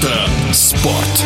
Мотоспорт. 0.00 1.24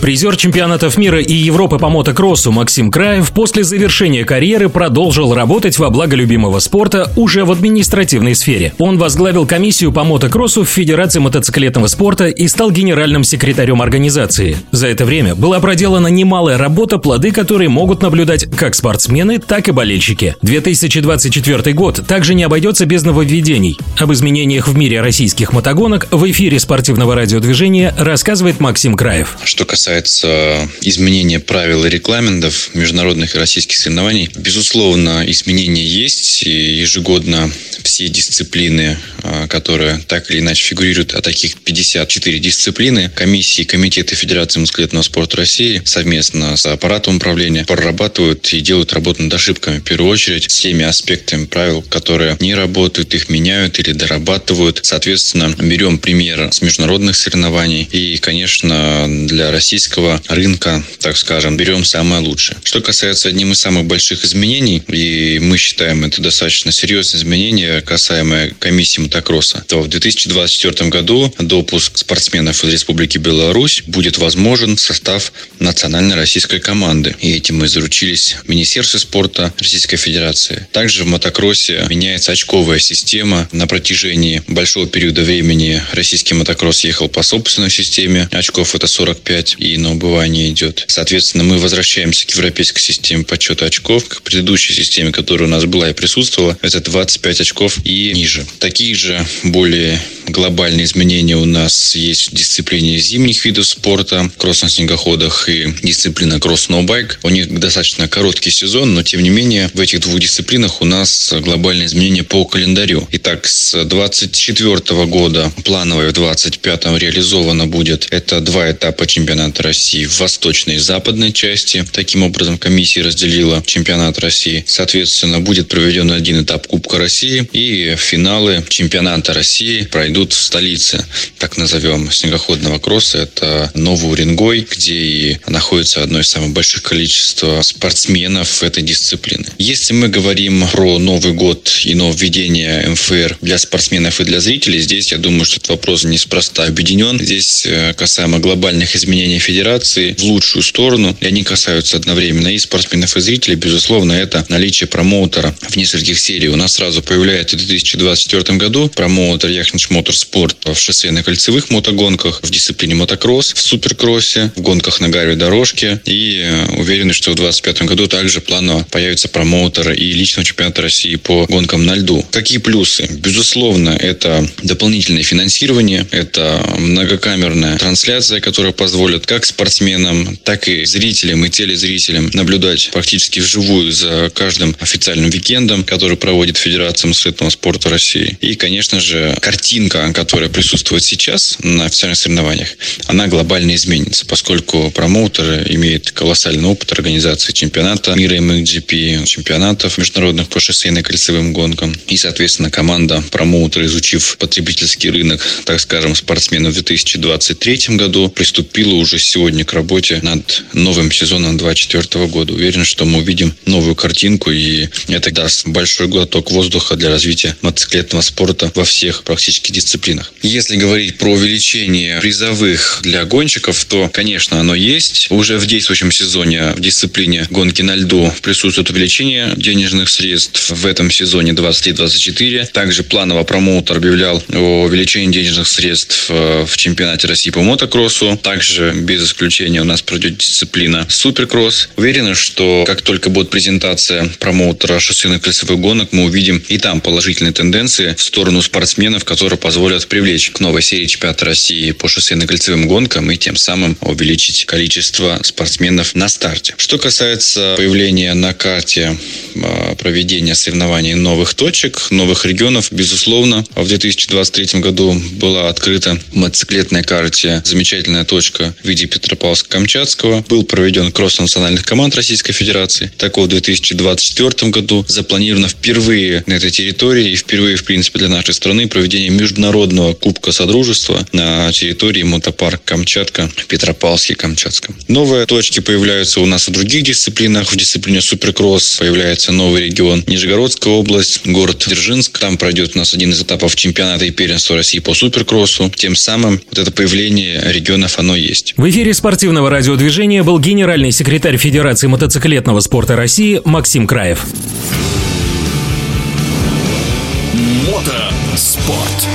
Призер 0.00 0.36
чемпионатов 0.36 0.98
мира 0.98 1.20
и 1.20 1.32
Европы 1.32 1.78
по 1.78 1.88
мотокроссу 1.88 2.52
Максим 2.52 2.90
Краев 2.90 3.32
после 3.32 3.64
завершения 3.64 4.24
карьеры 4.24 4.68
продолжил 4.68 5.34
работать 5.34 5.78
во 5.78 5.90
благо 5.90 6.14
любимого 6.14 6.58
спорта 6.58 7.10
уже 7.16 7.44
в 7.44 7.50
административной 7.50 8.34
сфере. 8.34 8.74
Он 8.78 8.98
возглавил 8.98 9.46
комиссию 9.46 9.92
по 9.92 10.04
мотокроссу 10.04 10.64
в 10.64 10.68
Федерации 10.68 11.18
мотоциклетного 11.18 11.86
спорта 11.86 12.26
и 12.26 12.46
стал 12.46 12.70
генеральным 12.70 13.24
секретарем 13.24 13.80
организации. 13.80 14.58
За 14.70 14.86
это 14.86 15.06
время 15.06 15.34
была 15.34 15.60
проделана 15.60 16.08
немалая 16.08 16.58
работа, 16.58 16.98
плоды 16.98 17.32
которой 17.32 17.68
могут 17.68 18.02
наблюдать 18.02 18.44
как 18.54 18.74
спортсмены, 18.74 19.38
так 19.38 19.68
и 19.68 19.72
болельщики. 19.72 20.36
2024 20.42 21.72
год 21.72 22.06
также 22.06 22.34
не 22.34 22.44
обойдется 22.44 22.84
без 22.84 23.02
нововведений. 23.02 23.78
Об 23.96 24.12
изменениях 24.12 24.68
в 24.68 24.76
мире 24.76 25.00
российских 25.00 25.52
мотогонок 25.54 26.06
в 26.10 26.30
эфире 26.30 26.60
спортивного 26.60 27.14
радиодвижения 27.14 27.94
рассказывает 27.98 28.60
Максим 28.60 28.94
Краев. 28.94 29.38
Что 29.42 29.64
касается 29.64 29.85
касается 29.86 30.68
изменения 30.80 31.38
правил 31.38 31.84
и 31.84 31.88
регламентов 31.88 32.70
международных 32.74 33.36
и 33.36 33.38
российских 33.38 33.76
соревнований, 33.76 34.28
безусловно, 34.34 35.22
изменения 35.28 35.84
есть. 35.84 36.42
И 36.42 36.80
ежегодно 36.80 37.48
все 37.84 38.08
дисциплины, 38.08 38.98
а, 39.22 39.46
которые 39.46 40.00
так 40.08 40.28
или 40.30 40.40
иначе 40.40 40.70
фигурируют, 40.70 41.14
а 41.14 41.22
таких 41.22 41.56
54 41.58 42.40
дисциплины, 42.40 43.12
комиссии 43.14 43.62
комитеты 43.62 44.16
Федерации 44.16 44.58
мотоциклетного 44.58 45.04
спорта 45.04 45.36
России 45.36 45.80
совместно 45.84 46.56
с 46.56 46.66
аппаратом 46.66 47.16
управления 47.16 47.64
прорабатывают 47.64 48.52
и 48.52 48.60
делают 48.60 48.92
работу 48.92 49.22
над 49.22 49.34
ошибками. 49.34 49.78
В 49.78 49.84
первую 49.84 50.10
очередь, 50.10 50.50
с 50.50 50.60
теми 50.60 50.84
аспектами 50.84 51.46
правил, 51.46 51.82
которые 51.82 52.36
не 52.40 52.56
работают, 52.56 53.14
их 53.14 53.28
меняют 53.28 53.78
или 53.78 53.92
дорабатывают. 53.92 54.80
Соответственно, 54.82 55.54
берем 55.56 55.98
пример 55.98 56.48
с 56.52 56.60
международных 56.60 57.14
соревнований 57.14 57.84
и, 57.84 58.16
конечно, 58.18 59.06
для 59.28 59.52
российских 59.52 59.75
российского 59.76 60.22
рынка, 60.28 60.82
так 61.00 61.18
скажем, 61.18 61.58
берем 61.58 61.84
самое 61.84 62.22
лучшее. 62.22 62.56
Что 62.64 62.80
касается 62.80 63.28
одним 63.28 63.52
из 63.52 63.60
самых 63.60 63.84
больших 63.84 64.24
изменений, 64.24 64.82
и 64.88 65.38
мы 65.38 65.58
считаем 65.58 66.02
это 66.02 66.22
достаточно 66.22 66.72
серьезное 66.72 67.20
изменение, 67.20 67.82
касаемое 67.82 68.54
комиссии 68.58 69.02
мотокросса, 69.02 69.62
то 69.68 69.82
в 69.82 69.88
2024 69.88 70.88
году 70.88 71.30
допуск 71.38 71.98
спортсменов 71.98 72.64
из 72.64 72.72
Республики 72.72 73.18
Беларусь 73.18 73.82
будет 73.86 74.16
возможен 74.16 74.76
в 74.76 74.80
состав 74.80 75.30
национальной 75.58 76.16
российской 76.16 76.58
команды. 76.58 77.14
И 77.20 77.32
этим 77.32 77.58
мы 77.58 77.68
заручились 77.68 78.36
в 78.44 78.48
Министерстве 78.48 78.98
спорта 78.98 79.52
Российской 79.58 79.98
Федерации. 79.98 80.66
Также 80.72 81.04
в 81.04 81.06
мотокроссе 81.06 81.84
меняется 81.90 82.32
очковая 82.32 82.78
система. 82.78 83.46
На 83.52 83.66
протяжении 83.66 84.42
большого 84.48 84.86
периода 84.86 85.20
времени 85.20 85.82
российский 85.92 86.32
мотокросс 86.32 86.84
ехал 86.84 87.10
по 87.10 87.22
собственной 87.22 87.70
системе. 87.70 88.26
Очков 88.32 88.74
это 88.74 88.86
45. 88.86 89.56
И 89.66 89.78
на 89.78 89.92
убывание 89.92 90.50
идет. 90.50 90.84
Соответственно, 90.86 91.42
мы 91.42 91.58
возвращаемся 91.58 92.24
к 92.26 92.30
европейской 92.30 92.80
системе 92.80 93.24
подсчета 93.24 93.66
очков, 93.66 94.06
к 94.08 94.22
предыдущей 94.22 94.74
системе, 94.74 95.10
которая 95.10 95.48
у 95.48 95.50
нас 95.50 95.64
была 95.64 95.90
и 95.90 95.92
присутствовала. 95.92 96.56
Это 96.62 96.80
25 96.80 97.40
очков 97.40 97.78
и 97.84 98.12
ниже. 98.14 98.46
Такие 98.60 98.94
же 98.94 99.26
более 99.42 100.00
глобальные 100.28 100.84
изменения 100.84 101.36
у 101.36 101.44
нас 101.44 101.94
есть 101.96 102.30
в 102.30 102.34
дисциплине 102.34 102.98
зимних 102.98 103.44
видов 103.44 103.66
спорта, 103.66 104.30
кросс 104.38 104.62
на 104.62 104.68
снегоходах 104.68 105.48
и 105.48 105.74
дисциплина 105.82 106.38
кросс-сноубайк. 106.38 107.18
У 107.22 107.30
них 107.30 107.52
достаточно 107.58 108.08
короткий 108.08 108.50
сезон, 108.50 108.94
но 108.94 109.02
тем 109.02 109.22
не 109.22 109.30
менее 109.30 109.70
в 109.74 109.80
этих 109.80 110.00
двух 110.00 110.20
дисциплинах 110.20 110.80
у 110.80 110.84
нас 110.84 111.34
глобальные 111.40 111.86
изменения 111.86 112.22
по 112.22 112.44
календарю. 112.44 113.06
Итак, 113.12 113.46
с 113.46 113.84
24 113.84 115.06
года 115.06 115.52
плановое 115.64 116.10
в 116.10 116.12
25 116.12 116.86
реализовано 116.98 117.66
будет. 117.66 118.08
Это 118.10 118.40
два 118.40 118.70
этапа 118.70 119.06
чемпионата 119.06 119.55
России 119.60 120.06
в 120.06 120.18
восточной 120.20 120.76
и 120.76 120.78
западной 120.78 121.32
части. 121.32 121.84
Таким 121.92 122.22
образом, 122.22 122.58
комиссия 122.58 123.02
разделила 123.02 123.62
чемпионат 123.66 124.18
России. 124.18 124.64
Соответственно, 124.66 125.40
будет 125.40 125.68
проведен 125.68 126.10
один 126.10 126.42
этап 126.42 126.66
Кубка 126.66 126.98
России 126.98 127.48
и 127.52 127.96
финалы 127.96 128.64
чемпионата 128.68 129.32
России 129.32 129.82
пройдут 129.82 130.32
в 130.32 130.40
столице, 130.40 131.04
так 131.38 131.56
назовем, 131.56 132.10
снегоходного 132.10 132.78
кросса. 132.78 133.18
Это 133.18 133.70
Новый 133.74 134.12
Уренгой, 134.12 134.66
где 134.70 134.94
и 134.94 135.38
находится 135.48 136.02
одно 136.02 136.20
из 136.20 136.28
самых 136.28 136.52
больших 136.52 136.82
количеств 136.82 137.44
спортсменов 137.62 138.62
этой 138.62 138.82
дисциплины. 138.82 139.46
Если 139.58 139.92
мы 139.94 140.08
говорим 140.08 140.66
про 140.72 140.98
Новый 140.98 141.32
год 141.32 141.70
и 141.84 141.94
нововведение 141.94 142.88
МФР 142.88 143.38
для 143.40 143.58
спортсменов 143.58 144.20
и 144.20 144.24
для 144.24 144.40
зрителей, 144.40 144.80
здесь, 144.80 145.12
я 145.12 145.18
думаю, 145.18 145.44
что 145.44 145.56
этот 145.56 145.68
вопрос 145.70 146.04
неспроста 146.04 146.64
объединен. 146.64 147.18
Здесь 147.18 147.66
э, 147.66 147.94
касаемо 147.94 148.38
глобальных 148.38 148.94
изменений 148.96 149.38
федерации 149.46 150.14
в 150.18 150.24
лучшую 150.24 150.62
сторону. 150.62 151.16
И 151.20 151.26
они 151.26 151.44
касаются 151.44 151.96
одновременно 151.96 152.48
и 152.48 152.58
спортсменов, 152.58 153.16
и 153.16 153.20
зрителей. 153.20 153.56
Безусловно, 153.56 154.12
это 154.12 154.44
наличие 154.48 154.88
промоутера 154.88 155.54
в 155.60 155.76
нескольких 155.76 156.18
сериях. 156.18 156.52
У 156.52 156.56
нас 156.56 156.74
сразу 156.74 157.02
появляется 157.02 157.56
в 157.56 157.60
2024 157.60 158.58
году 158.58 158.88
промоутер 158.88 159.50
Яхнич 159.50 159.90
Мотор 159.90 160.06
моторспорт 160.06 160.56
в 160.64 160.78
шоссейно-кольцевых 160.78 161.66
мотогонках, 161.70 162.40
в 162.42 162.50
дисциплине 162.50 162.94
мотокросс, 162.94 163.52
в 163.54 163.60
суперкроссе, 163.60 164.52
в 164.54 164.60
гонках 164.60 165.00
на 165.00 165.08
гаревой 165.08 165.36
дорожке. 165.36 166.00
И 166.04 166.42
э, 166.44 166.76
уверены, 166.76 167.12
что 167.12 167.32
в 167.32 167.34
2025 167.34 167.88
году 167.88 168.06
также 168.06 168.40
планово 168.40 168.86
появится 168.90 169.28
промоутер 169.28 169.92
и 169.92 170.12
личного 170.12 170.44
чемпионата 170.44 170.82
России 170.82 171.16
по 171.16 171.46
гонкам 171.46 171.84
на 171.84 171.96
льду. 171.96 172.24
Какие 172.30 172.58
плюсы? 172.58 173.08
Безусловно, 173.10 173.90
это 173.90 174.48
дополнительное 174.62 175.22
финансирование, 175.22 176.06
это 176.12 176.64
многокамерная 176.78 177.76
трансляция, 177.78 178.40
которая 178.40 178.72
позволит 178.72 179.26
как 179.26 179.35
спортсменам, 179.44 180.36
так 180.36 180.68
и 180.68 180.84
зрителям 180.84 181.44
и 181.44 181.50
телезрителям 181.50 182.30
наблюдать 182.32 182.90
практически 182.92 183.40
вживую 183.40 183.92
за 183.92 184.30
каждым 184.34 184.74
официальным 184.80 185.30
викендом, 185.30 185.84
который 185.84 186.16
проводит 186.16 186.56
Федерация 186.56 187.08
мотоциклетного 187.08 187.50
спорта 187.50 187.90
России. 187.90 188.38
И, 188.40 188.54
конечно 188.54 189.00
же, 189.00 189.36
картинка 189.40 190.06
которая 190.12 190.48
присутствует 190.48 191.04
сейчас 191.04 191.58
на 191.62 191.84
официальных 191.84 192.18
соревнованиях, 192.18 192.68
она 193.06 193.26
глобально 193.26 193.74
изменится, 193.74 194.24
поскольку 194.26 194.90
промоутер 194.90 195.70
имеет 195.72 196.10
колоссальный 196.10 196.68
опыт 196.68 196.92
организации 196.92 197.52
чемпионата 197.52 198.14
мира 198.14 198.36
MXGP, 198.36 199.26
чемпионатов 199.26 199.98
международных 199.98 200.48
по 200.48 200.60
шоссейно 200.60 201.02
кольцевым 201.02 201.52
гонкам. 201.52 201.94
И, 202.08 202.16
соответственно, 202.16 202.70
команда 202.70 203.22
промоутера, 203.30 203.84
изучив 203.86 204.36
потребительский 204.38 205.10
рынок, 205.10 205.44
так 205.64 205.80
скажем, 205.80 206.14
спортсменов 206.14 206.72
в 206.72 206.74
2023 206.76 207.96
году, 207.96 208.28
приступила 208.28 208.94
уже 208.94 209.18
сегодня 209.26 209.64
к 209.64 209.72
работе 209.72 210.20
над 210.22 210.64
новым 210.72 211.10
сезоном 211.10 211.56
2024 211.56 212.26
года. 212.26 212.52
Уверен, 212.52 212.84
что 212.84 213.04
мы 213.04 213.18
увидим 213.18 213.54
новую 213.66 213.94
картинку, 213.94 214.50
и 214.50 214.88
это 215.08 215.30
даст 215.32 215.66
большой 215.66 216.08
глоток 216.08 216.50
воздуха 216.50 216.96
для 216.96 217.10
развития 217.10 217.56
мотоциклетного 217.62 218.22
спорта 218.22 218.70
во 218.74 218.84
всех 218.84 219.24
практически 219.24 219.72
дисциплинах. 219.72 220.32
Если 220.42 220.76
говорить 220.76 221.18
про 221.18 221.32
увеличение 221.32 222.20
призовых 222.20 223.00
для 223.02 223.24
гонщиков, 223.24 223.84
то, 223.84 224.08
конечно, 224.12 224.60
оно 224.60 224.74
есть. 224.74 225.26
Уже 225.30 225.58
в 225.58 225.66
действующем 225.66 226.12
сезоне 226.12 226.72
в 226.76 226.80
дисциплине 226.80 227.46
гонки 227.50 227.82
на 227.82 227.96
льду 227.96 228.32
присутствует 228.42 228.90
увеличение 228.90 229.52
денежных 229.56 230.08
средств 230.08 230.70
в 230.70 230.86
этом 230.86 231.10
сезоне 231.10 231.52
23-24. 231.52 232.66
Также 232.66 233.02
планово 233.02 233.42
промоутер 233.42 233.96
объявлял 233.96 234.42
о 234.52 234.84
увеличении 234.84 235.32
денежных 235.32 235.66
средств 235.66 236.26
э, 236.28 236.64
в 236.66 236.76
чемпионате 236.76 237.26
России 237.26 237.50
по 237.50 237.62
мотокроссу. 237.62 238.38
Также 238.42 238.92
без 238.92 239.15
исключения 239.22 239.80
у 239.80 239.84
нас 239.84 240.02
пройдет 240.02 240.38
дисциплина 240.38 241.06
суперкросс. 241.08 241.88
Уверены, 241.96 242.34
что 242.34 242.84
как 242.86 243.02
только 243.02 243.30
будет 243.30 243.50
презентация 243.50 244.28
промоутера 244.38 244.98
шоссейных 244.98 245.42
колесовых 245.42 245.78
гонок, 245.80 246.12
мы 246.12 246.24
увидим 246.24 246.62
и 246.68 246.78
там 246.78 247.00
положительные 247.00 247.52
тенденции 247.52 248.14
в 248.14 248.22
сторону 248.22 248.62
спортсменов, 248.62 249.24
которые 249.24 249.58
позволят 249.58 250.06
привлечь 250.06 250.50
к 250.50 250.60
новой 250.60 250.82
серии 250.82 251.06
чемпионата 251.06 251.44
России 251.44 251.92
по 251.92 252.06
шоссейно-кольцевым 252.06 252.86
гонкам 252.86 253.30
и 253.30 253.36
тем 253.36 253.56
самым 253.56 253.96
увеличить 254.00 254.64
количество 254.66 255.38
спортсменов 255.42 256.14
на 256.14 256.28
старте. 256.28 256.74
Что 256.76 256.98
касается 256.98 257.74
появления 257.76 258.34
на 258.34 258.54
карте 258.54 259.16
а, 259.62 259.94
проведения 259.96 260.54
соревнований 260.54 261.14
новых 261.14 261.54
точек, 261.54 262.10
новых 262.10 262.44
регионов, 262.44 262.88
безусловно, 262.90 263.64
в 263.74 263.86
2023 263.86 264.80
году 264.80 265.20
была 265.32 265.68
открыта 265.68 266.18
в 266.32 266.36
мотоциклетной 266.36 267.02
карте 267.02 267.62
замечательная 267.64 268.24
точка 268.24 268.74
в 268.82 268.88
виде 268.88 269.05
Петропавловска-Камчатского 269.06 270.44
был 270.48 270.64
проведен 270.64 271.12
кросс 271.12 271.38
национальных 271.38 271.84
команд 271.84 272.14
Российской 272.14 272.52
Федерации. 272.52 273.10
Так 273.16 273.36
вот, 273.36 273.46
в 273.46 273.50
2024 273.50 274.70
году 274.70 275.04
запланировано 275.08 275.68
впервые 275.68 276.42
на 276.46 276.54
этой 276.54 276.70
территории 276.70 277.30
и 277.30 277.36
впервые, 277.36 277.76
в 277.76 277.84
принципе, 277.84 278.18
для 278.18 278.28
нашей 278.28 278.54
страны 278.54 278.88
проведение 278.88 279.30
международного 279.30 280.14
Кубка 280.14 280.52
Содружества 280.52 281.26
на 281.32 281.72
территории 281.72 282.22
мотопарк 282.22 282.82
Камчатка 282.84 283.48
в 283.56 283.66
Петропавловске-Камчатском. 283.66 284.94
Новые 285.08 285.46
точки 285.46 285.80
появляются 285.80 286.40
у 286.40 286.46
нас 286.46 286.68
в 286.68 286.72
других 286.72 287.04
дисциплинах. 287.04 287.72
В 287.72 287.76
дисциплине 287.76 288.20
суперкросс 288.20 288.96
появляется 288.98 289.52
новый 289.52 289.86
регион 289.86 290.24
Нижегородская 290.26 290.92
область, 290.92 291.46
город 291.46 291.84
Дзержинск. 291.86 292.38
Там 292.38 292.56
пройдет 292.56 292.94
у 292.94 292.98
нас 292.98 293.14
один 293.14 293.30
из 293.30 293.40
этапов 293.40 293.76
чемпионата 293.76 294.24
и 294.24 294.30
первенства 294.30 294.76
России 294.76 294.98
по 294.98 295.14
суперкроссу. 295.14 295.92
Тем 295.94 296.16
самым 296.16 296.60
вот 296.70 296.78
это 296.78 296.90
появление 296.90 297.62
регионов, 297.72 298.18
оно 298.18 298.36
есть. 298.36 298.74
В 298.86 298.88
эфире 298.88 299.14
спортивного 299.14 299.68
радиодвижения 299.68 300.44
был 300.44 300.60
генеральный 300.60 301.10
секретарь 301.10 301.56
Федерации 301.56 302.06
мотоциклетного 302.06 302.78
спорта 302.78 303.16
России 303.16 303.60
Максим 303.64 304.06
Краев. 304.06 304.46
Мотоспорт. 307.90 309.26